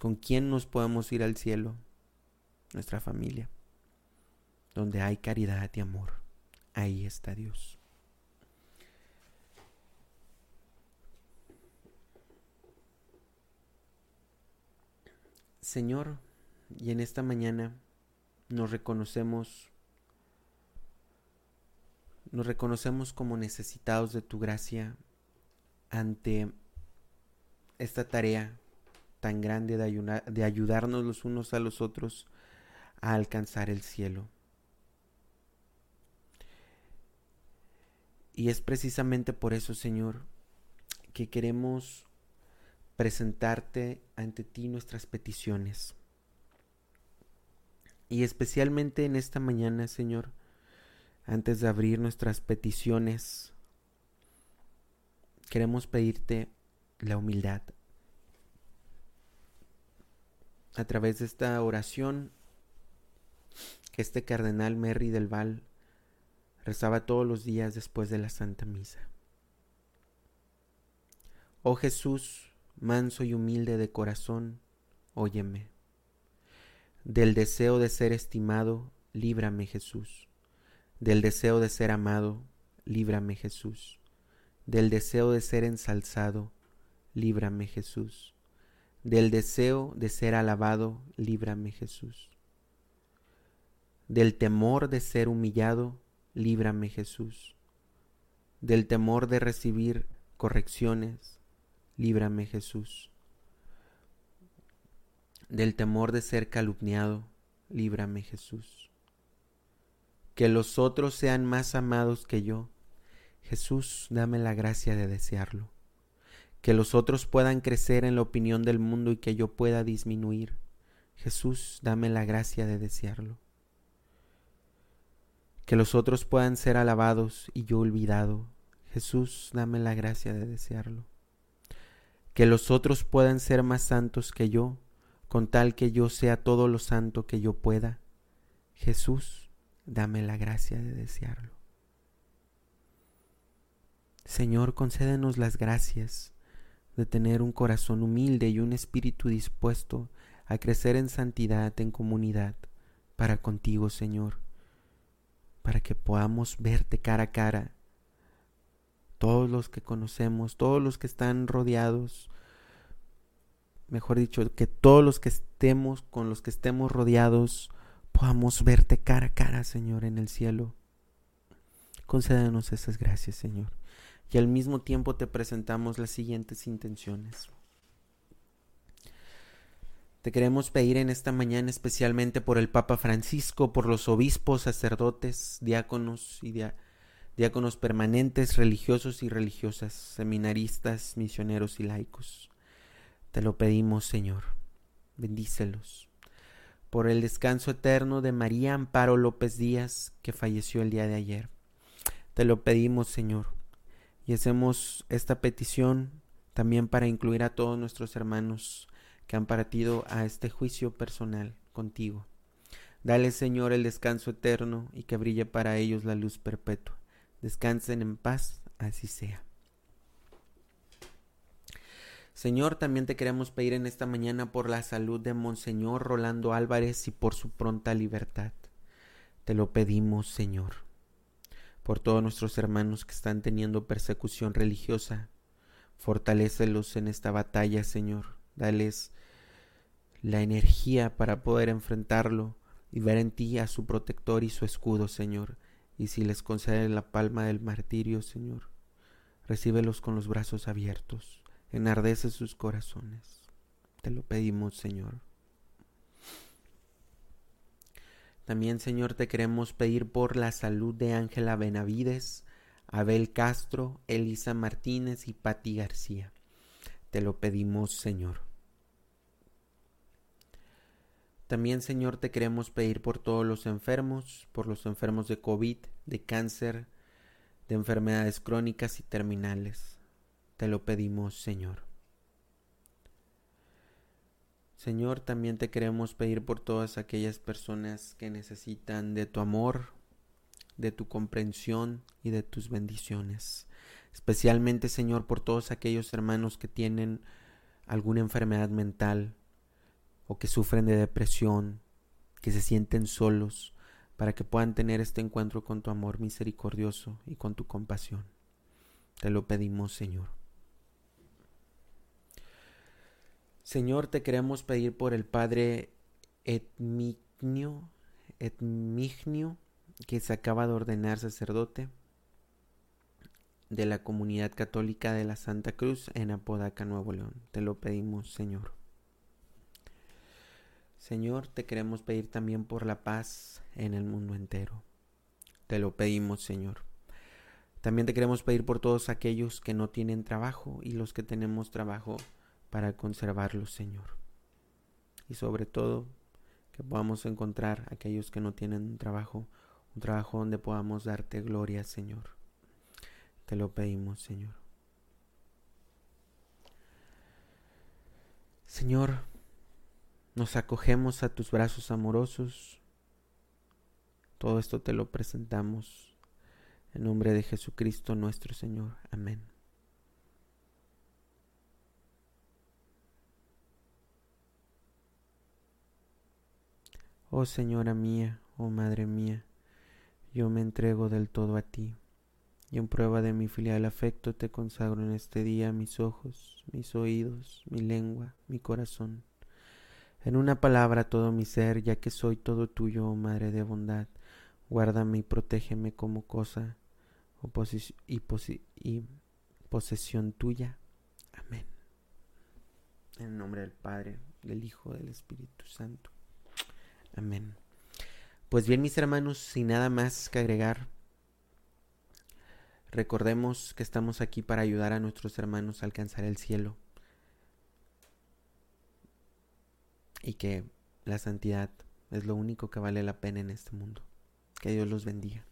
¿Con 0.00 0.16
quién 0.16 0.50
nos 0.50 0.66
podemos 0.66 1.12
ir 1.12 1.22
al 1.22 1.36
cielo? 1.36 1.76
Nuestra 2.72 3.00
familia. 3.00 3.48
Donde 4.74 5.02
hay 5.02 5.16
caridad 5.18 5.70
y 5.74 5.80
amor, 5.80 6.14
ahí 6.74 7.04
está 7.04 7.34
Dios. 7.34 7.78
Señor, 15.60 16.18
y 16.76 16.90
en 16.90 17.00
esta 17.00 17.22
mañana 17.22 17.74
nos 18.48 18.70
reconocemos, 18.70 19.71
nos 22.32 22.46
reconocemos 22.46 23.12
como 23.12 23.36
necesitados 23.36 24.12
de 24.12 24.22
tu 24.22 24.38
gracia 24.38 24.96
ante 25.90 26.50
esta 27.78 28.08
tarea 28.08 28.58
tan 29.20 29.40
grande 29.40 29.76
de, 29.76 30.22
de 30.26 30.44
ayudarnos 30.44 31.04
los 31.04 31.24
unos 31.24 31.54
a 31.54 31.60
los 31.60 31.80
otros 31.80 32.26
a 33.00 33.12
alcanzar 33.14 33.68
el 33.68 33.82
cielo. 33.82 34.28
Y 38.34 38.48
es 38.48 38.62
precisamente 38.62 39.34
por 39.34 39.52
eso, 39.52 39.74
Señor, 39.74 40.22
que 41.12 41.28
queremos 41.28 42.06
presentarte 42.96 44.02
ante 44.16 44.42
ti 44.42 44.68
nuestras 44.68 45.04
peticiones. 45.04 45.94
Y 48.08 48.24
especialmente 48.24 49.04
en 49.04 49.16
esta 49.16 49.38
mañana, 49.38 49.86
Señor, 49.86 50.30
antes 51.26 51.60
de 51.60 51.68
abrir 51.68 51.98
nuestras 51.98 52.40
peticiones, 52.40 53.52
queremos 55.48 55.86
pedirte 55.86 56.48
la 56.98 57.16
humildad. 57.16 57.62
A 60.74 60.84
través 60.84 61.18
de 61.18 61.26
esta 61.26 61.62
oración 61.62 62.32
que 63.92 64.02
este 64.02 64.24
cardenal 64.24 64.76
Merry 64.76 65.10
del 65.10 65.28
Val 65.28 65.62
rezaba 66.64 67.06
todos 67.06 67.26
los 67.26 67.44
días 67.44 67.74
después 67.74 68.08
de 68.08 68.18
la 68.18 68.30
Santa 68.30 68.64
Misa. 68.64 69.08
Oh 71.62 71.76
Jesús, 71.76 72.52
manso 72.80 73.22
y 73.22 73.34
humilde 73.34 73.76
de 73.76 73.90
corazón, 73.90 74.60
óyeme. 75.14 75.68
Del 77.04 77.34
deseo 77.34 77.78
de 77.78 77.88
ser 77.88 78.12
estimado, 78.12 78.90
líbrame 79.12 79.66
Jesús. 79.66 80.28
Del 81.02 81.20
deseo 81.20 81.58
de 81.58 81.68
ser 81.68 81.90
amado, 81.90 82.44
líbrame 82.84 83.34
Jesús. 83.34 83.98
Del 84.66 84.88
deseo 84.88 85.32
de 85.32 85.40
ser 85.40 85.64
ensalzado, 85.64 86.52
líbrame 87.12 87.66
Jesús. 87.66 88.36
Del 89.02 89.32
deseo 89.32 89.94
de 89.96 90.08
ser 90.08 90.36
alabado, 90.36 91.02
líbrame 91.16 91.72
Jesús. 91.72 92.30
Del 94.06 94.36
temor 94.36 94.90
de 94.90 95.00
ser 95.00 95.26
humillado, 95.26 96.00
líbrame 96.34 96.88
Jesús. 96.88 97.56
Del 98.60 98.86
temor 98.86 99.26
de 99.26 99.40
recibir 99.40 100.06
correcciones, 100.36 101.40
líbrame 101.96 102.46
Jesús. 102.46 103.10
Del 105.48 105.74
temor 105.74 106.12
de 106.12 106.22
ser 106.22 106.48
calumniado, 106.48 107.26
líbrame 107.68 108.22
Jesús. 108.22 108.81
Que 110.34 110.48
los 110.48 110.78
otros 110.78 111.14
sean 111.14 111.44
más 111.44 111.74
amados 111.74 112.26
que 112.26 112.42
yo, 112.42 112.70
Jesús, 113.42 114.06
dame 114.08 114.38
la 114.38 114.54
gracia 114.54 114.96
de 114.96 115.06
desearlo. 115.06 115.68
Que 116.62 116.72
los 116.72 116.94
otros 116.94 117.26
puedan 117.26 117.60
crecer 117.60 118.04
en 118.04 118.14
la 118.14 118.22
opinión 118.22 118.62
del 118.62 118.78
mundo 118.78 119.10
y 119.10 119.16
que 119.16 119.34
yo 119.34 119.48
pueda 119.48 119.84
disminuir. 119.84 120.56
Jesús, 121.16 121.80
dame 121.82 122.08
la 122.08 122.24
gracia 122.24 122.66
de 122.66 122.78
desearlo. 122.78 123.38
Que 125.66 125.76
los 125.76 125.94
otros 125.94 126.24
puedan 126.24 126.56
ser 126.56 126.76
alabados 126.76 127.50
y 127.52 127.64
yo 127.64 127.80
olvidado. 127.80 128.46
Jesús, 128.90 129.50
dame 129.52 129.78
la 129.80 129.94
gracia 129.94 130.32
de 130.32 130.46
desearlo. 130.46 131.04
Que 132.32 132.46
los 132.46 132.70
otros 132.70 133.04
puedan 133.04 133.38
ser 133.38 133.62
más 133.62 133.82
santos 133.82 134.32
que 134.32 134.48
yo, 134.48 134.78
con 135.28 135.46
tal 135.46 135.74
que 135.74 135.92
yo 135.92 136.08
sea 136.08 136.42
todo 136.42 136.68
lo 136.68 136.78
santo 136.78 137.26
que 137.26 137.40
yo 137.40 137.52
pueda. 137.52 138.00
Jesús, 138.74 139.50
dame 139.84 140.22
la 140.22 140.36
gracia 140.36 140.80
de 140.80 140.94
desearlo. 140.94 141.50
Señor, 144.24 144.74
concédenos 144.74 145.36
las 145.36 145.56
gracias 145.56 146.32
de 146.96 147.06
tener 147.06 147.42
un 147.42 147.52
corazón 147.52 148.02
humilde 148.02 148.48
y 148.48 148.60
un 148.60 148.72
espíritu 148.72 149.28
dispuesto 149.28 150.08
a 150.46 150.58
crecer 150.58 150.96
en 150.96 151.08
santidad, 151.08 151.72
en 151.80 151.90
comunidad, 151.90 152.54
para 153.16 153.38
contigo, 153.38 153.90
Señor, 153.90 154.38
para 155.62 155.80
que 155.80 155.94
podamos 155.94 156.56
verte 156.58 156.98
cara 156.98 157.24
a 157.24 157.32
cara, 157.32 157.72
todos 159.18 159.48
los 159.48 159.68
que 159.68 159.80
conocemos, 159.80 160.56
todos 160.56 160.82
los 160.82 160.98
que 160.98 161.06
están 161.06 161.46
rodeados, 161.46 162.30
mejor 163.88 164.18
dicho, 164.18 164.52
que 164.54 164.66
todos 164.66 165.04
los 165.04 165.20
que 165.20 165.28
estemos, 165.28 166.02
con 166.02 166.28
los 166.28 166.42
que 166.42 166.50
estemos 166.50 166.90
rodeados, 166.90 167.70
podamos 168.12 168.62
verte 168.64 168.98
cara 168.98 169.26
a 169.26 169.34
cara, 169.34 169.64
Señor, 169.64 170.04
en 170.04 170.18
el 170.18 170.28
cielo. 170.28 170.74
Concédenos 172.06 172.72
esas 172.72 172.98
gracias, 172.98 173.36
Señor 173.36 173.72
y 174.32 174.38
al 174.38 174.48
mismo 174.48 174.80
tiempo 174.80 175.14
te 175.14 175.26
presentamos 175.26 175.98
las 175.98 176.10
siguientes 176.10 176.66
intenciones. 176.66 177.50
Te 180.22 180.32
queremos 180.32 180.70
pedir 180.70 180.96
en 180.96 181.10
esta 181.10 181.32
mañana 181.32 181.68
especialmente 181.68 182.40
por 182.40 182.56
el 182.56 182.70
Papa 182.70 182.96
Francisco, 182.96 183.72
por 183.72 183.86
los 183.86 184.08
obispos, 184.08 184.62
sacerdotes, 184.62 185.58
diáconos 185.60 186.38
y 186.42 186.64
diáconos 187.36 187.76
permanentes, 187.76 188.56
religiosos 188.56 189.22
y 189.22 189.28
religiosas, 189.28 189.92
seminaristas, 189.92 191.16
misioneros 191.16 191.80
y 191.80 191.82
laicos. 191.82 192.50
Te 193.32 193.42
lo 193.42 193.58
pedimos, 193.58 194.06
Señor. 194.06 194.44
Bendícelos. 195.16 196.11
Por 196.92 197.08
el 197.08 197.22
descanso 197.22 197.72
eterno 197.72 198.20
de 198.20 198.30
María 198.30 198.74
Amparo 198.74 199.16
López 199.16 199.56
Díaz, 199.56 200.12
que 200.22 200.32
falleció 200.32 200.82
el 200.82 200.90
día 200.90 201.08
de 201.08 201.16
ayer. 201.16 201.48
Te 202.34 202.44
lo 202.44 202.62
pedimos, 202.62 203.08
Señor 203.08 203.46
y 204.26 204.32
hacemos 204.32 205.04
esta 205.08 205.40
petición 205.40 206.22
también 206.52 206.88
para 206.88 207.06
incluir 207.06 207.42
a 207.42 207.54
todos 207.54 207.78
nuestros 207.78 208.14
hermanos 208.16 208.88
que 209.26 209.36
han 209.36 209.46
partido 209.46 210.04
a 210.08 210.24
este 210.24 210.50
juicio 210.50 210.96
personal 210.96 211.56
contigo. 211.72 212.26
Dale, 213.02 213.32
Señor, 213.32 213.72
el 213.72 213.82
descanso 213.82 214.30
eterno 214.30 214.88
y 214.92 215.04
que 215.04 215.16
brille 215.16 215.46
para 215.46 215.76
ellos 215.76 216.04
la 216.04 216.14
luz 216.14 216.38
perpetua. 216.38 216.98
Descansen 217.40 218.02
en 218.02 218.16
paz, 218.16 218.62
así 218.78 219.08
sea. 219.08 219.44
Señor, 222.34 222.76
también 222.76 223.06
te 223.06 223.16
queremos 223.16 223.50
pedir 223.50 223.72
en 223.74 223.86
esta 223.86 224.06
mañana 224.06 224.52
por 224.52 224.70
la 224.70 224.82
salud 224.82 225.20
de 225.20 225.34
Monseñor 225.34 226.02
Rolando 226.02 226.52
Álvarez 226.52 227.06
y 227.08 227.10
por 227.10 227.34
su 227.34 227.50
pronta 227.50 227.94
libertad. 227.94 228.52
Te 229.44 229.54
lo 229.54 229.72
pedimos, 229.72 230.28
Señor 230.28 230.92
por 231.82 231.98
todos 231.98 232.22
nuestros 232.22 232.56
hermanos 232.58 233.04
que 233.04 233.14
están 233.14 233.42
teniendo 233.42 233.86
persecución 233.86 234.54
religiosa. 234.54 235.30
Fortalécelos 235.96 236.96
en 236.96 237.08
esta 237.08 237.30
batalla, 237.30 237.84
Señor. 237.84 238.36
Dales 238.56 239.12
la 240.20 240.42
energía 240.42 241.16
para 241.16 241.42
poder 241.42 241.68
enfrentarlo 241.68 242.56
y 242.92 243.00
ver 243.00 243.18
en 243.18 243.30
ti 243.30 243.58
a 243.58 243.66
su 243.66 243.86
protector 243.86 244.44
y 244.44 244.50
su 244.50 244.64
escudo, 244.64 245.08
Señor. 245.08 245.58
Y 245.98 246.08
si 246.08 246.24
les 246.24 246.42
concede 246.42 246.88
la 246.88 247.10
palma 247.10 247.44
del 247.44 247.60
martirio, 247.60 248.22
Señor, 248.22 248.70
recíbelos 249.46 250.00
con 250.00 250.14
los 250.14 250.28
brazos 250.28 250.68
abiertos, 250.68 251.41
enardece 251.72 252.30
sus 252.30 252.54
corazones. 252.54 253.42
Te 254.02 254.10
lo 254.10 254.22
pedimos, 254.22 254.76
Señor. 254.76 255.20
También, 258.44 258.80
Señor, 258.80 259.14
te 259.14 259.28
queremos 259.28 259.72
pedir 259.72 260.10
por 260.10 260.36
la 260.36 260.52
salud 260.52 260.94
de 260.94 261.14
Ángela 261.14 261.56
Benavides, 261.56 262.44
Abel 262.88 263.32
Castro, 263.32 264.00
Elisa 264.08 264.52
Martínez 264.52 265.28
y 265.28 265.32
Patti 265.32 265.76
García. 265.76 266.32
Te 267.10 267.20
lo 267.20 267.38
pedimos, 267.38 267.96
Señor. 268.00 268.40
También, 271.46 271.82
Señor, 271.82 272.16
te 272.16 272.30
queremos 272.30 272.70
pedir 272.70 273.00
por 273.00 273.18
todos 273.18 273.46
los 273.46 273.66
enfermos, 273.66 274.48
por 274.52 274.66
los 274.66 274.86
enfermos 274.86 275.28
de 275.28 275.40
COVID, 275.40 275.78
de 276.06 276.22
cáncer, 276.22 276.88
de 277.68 277.74
enfermedades 277.74 278.40
crónicas 278.40 278.98
y 278.98 279.02
terminales. 279.02 280.01
Te 280.56 280.68
lo 280.68 280.84
pedimos, 280.84 281.40
Señor. 281.40 281.92
Señor, 284.82 285.20
también 285.20 285.58
te 285.58 285.70
queremos 285.70 286.14
pedir 286.14 286.44
por 286.44 286.58
todas 286.58 286.98
aquellas 286.98 287.38
personas 287.38 288.16
que 288.16 288.30
necesitan 288.30 289.14
de 289.14 289.26
tu 289.26 289.38
amor, 289.38 289.90
de 290.76 290.90
tu 290.90 291.06
comprensión 291.06 292.02
y 292.24 292.30
de 292.30 292.42
tus 292.42 292.68
bendiciones. 292.68 293.68
Especialmente, 294.12 294.88
Señor, 294.88 295.26
por 295.28 295.38
todos 295.38 295.70
aquellos 295.70 296.12
hermanos 296.12 296.58
que 296.58 296.66
tienen 296.66 297.20
alguna 297.86 298.20
enfermedad 298.20 298.70
mental 298.70 299.36
o 300.26 300.38
que 300.38 300.48
sufren 300.48 300.86
de 300.86 300.96
depresión, 300.96 301.80
que 302.40 302.50
se 302.50 302.60
sienten 302.60 303.06
solos, 303.06 303.74
para 304.16 304.34
que 304.34 304.44
puedan 304.44 304.74
tener 304.74 305.00
este 305.00 305.20
encuentro 305.20 305.64
con 305.64 305.82
tu 305.82 305.90
amor 305.90 306.18
misericordioso 306.18 307.20
y 307.24 307.36
con 307.36 307.54
tu 307.54 307.66
compasión. 307.66 308.24
Te 309.20 309.30
lo 309.30 309.46
pedimos, 309.46 309.92
Señor. 309.94 310.41
Señor, 313.62 314.08
te 314.08 314.22
queremos 314.22 314.62
pedir 314.62 314.96
por 314.96 315.14
el 315.14 315.24
Padre 315.24 315.92
Etmignio, 316.44 317.88
Etmignio, 318.40 319.56
que 320.06 320.18
se 320.20 320.32
acaba 320.32 320.66
de 320.66 320.72
ordenar 320.72 321.18
sacerdote 321.18 321.88
de 323.70 323.86
la 323.86 324.02
comunidad 324.02 324.52
católica 324.52 325.12
de 325.12 325.24
la 325.24 325.36
Santa 325.36 325.72
Cruz 325.72 326.10
en 326.14 326.32
Apodaca, 326.32 326.84
Nuevo 326.84 327.12
León. 327.12 327.34
Te 327.52 327.60
lo 327.60 327.78
pedimos, 327.78 328.32
Señor. 328.32 328.72
Señor, 330.98 331.46
te 331.46 331.64
queremos 331.64 332.02
pedir 332.02 332.30
también 332.30 332.64
por 332.64 332.84
la 332.84 333.02
paz 333.02 333.62
en 333.74 333.94
el 333.94 334.04
mundo 334.04 334.34
entero. 334.34 334.82
Te 335.68 335.78
lo 335.78 335.96
pedimos, 335.96 336.42
Señor. 336.42 336.84
También 337.80 338.06
te 338.06 338.14
queremos 338.14 338.42
pedir 338.42 338.64
por 338.64 338.78
todos 338.78 339.08
aquellos 339.08 339.60
que 339.60 339.72
no 339.72 339.88
tienen 339.88 340.22
trabajo 340.22 340.80
y 340.82 340.92
los 340.92 341.12
que 341.12 341.22
tenemos 341.22 341.70
trabajo 341.70 342.16
para 342.72 342.96
conservarlos, 342.96 343.70
Señor. 343.70 344.16
Y 345.28 345.34
sobre 345.34 345.66
todo, 345.66 346.06
que 346.72 346.82
podamos 346.82 347.26
encontrar 347.26 347.86
aquellos 347.90 348.30
que 348.30 348.40
no 348.40 348.54
tienen 348.54 348.82
un 348.84 348.96
trabajo, 348.96 349.46
un 349.94 350.00
trabajo 350.00 350.38
donde 350.38 350.56
podamos 350.56 351.04
darte 351.04 351.42
gloria, 351.42 351.84
Señor. 351.84 352.30
Te 353.44 353.56
lo 353.56 353.72
pedimos, 353.72 354.22
Señor. 354.22 354.54
Señor, 358.64 359.18
nos 360.34 360.56
acogemos 360.56 361.22
a 361.22 361.28
tus 361.28 361.50
brazos 361.50 361.90
amorosos. 361.90 362.80
Todo 364.38 364.58
esto 364.58 364.80
te 364.80 364.94
lo 364.94 365.10
presentamos 365.10 366.16
en 366.94 367.04
nombre 367.04 367.34
de 367.34 367.42
Jesucristo 367.42 368.14
nuestro 368.14 368.54
Señor. 368.54 368.96
Amén. 369.10 369.51
Oh 377.34 377.46
Señora 377.46 377.94
mía, 377.94 378.42
oh 378.58 378.68
Madre 378.68 379.06
mía, 379.06 379.46
yo 380.34 380.50
me 380.50 380.60
entrego 380.60 381.08
del 381.08 381.30
todo 381.30 381.56
a 381.56 381.62
ti, 381.62 381.96
y 382.70 382.76
en 382.76 382.88
prueba 382.88 383.22
de 383.22 383.32
mi 383.32 383.48
filial 383.48 383.86
afecto 383.86 384.34
te 384.34 384.50
consagro 384.50 385.02
en 385.02 385.12
este 385.14 385.42
día 385.42 385.72
mis 385.72 385.98
ojos, 385.98 386.62
mis 386.72 386.94
oídos, 386.94 387.62
mi 387.70 387.80
lengua, 387.80 388.34
mi 388.48 388.58
corazón. 388.58 389.24
En 390.26 390.36
una 390.36 390.60
palabra 390.60 391.04
todo 391.04 391.32
mi 391.32 391.46
ser, 391.46 391.82
ya 391.82 391.96
que 391.96 392.10
soy 392.10 392.36
todo 392.36 392.68
tuyo, 392.68 393.06
oh 393.06 393.16
Madre 393.16 393.50
de 393.50 393.62
bondad, 393.62 394.08
guárdame 394.68 395.20
y 395.20 395.22
protégeme 395.22 395.94
como 395.94 396.26
cosa 396.26 396.76
y, 398.06 398.20
posesión 399.70 400.32
tuya. 400.34 400.78
Amén. 401.32 401.64
En 403.16 403.24
el 403.24 403.38
nombre 403.38 403.62
del 403.62 403.72
Padre, 403.72 404.18
del 404.42 404.64
Hijo, 404.64 404.92
del 404.92 405.08
Espíritu 405.08 405.64
Santo. 405.64 406.11
Amén. 407.14 407.54
Pues 408.48 408.66
bien, 408.66 408.82
mis 408.82 408.96
hermanos, 408.98 409.38
sin 409.38 409.68
nada 409.68 409.88
más 409.88 410.28
que 410.28 410.38
agregar, 410.38 410.88
recordemos 412.90 413.74
que 413.74 413.82
estamos 413.82 414.20
aquí 414.20 414.42
para 414.42 414.62
ayudar 414.62 414.92
a 414.92 415.00
nuestros 415.00 415.38
hermanos 415.38 415.82
a 415.82 415.86
alcanzar 415.86 416.24
el 416.24 416.36
cielo 416.36 416.76
y 420.22 420.34
que 420.34 420.64
la 421.04 421.18
santidad 421.18 421.70
es 422.10 422.26
lo 422.26 422.34
único 422.34 422.70
que 422.70 422.80
vale 422.80 423.02
la 423.02 423.20
pena 423.20 423.40
en 423.40 423.50
este 423.50 423.72
mundo. 423.72 424.02
Que 424.60 424.70
Dios 424.70 424.86
los 424.86 425.04
bendiga. 425.04 425.44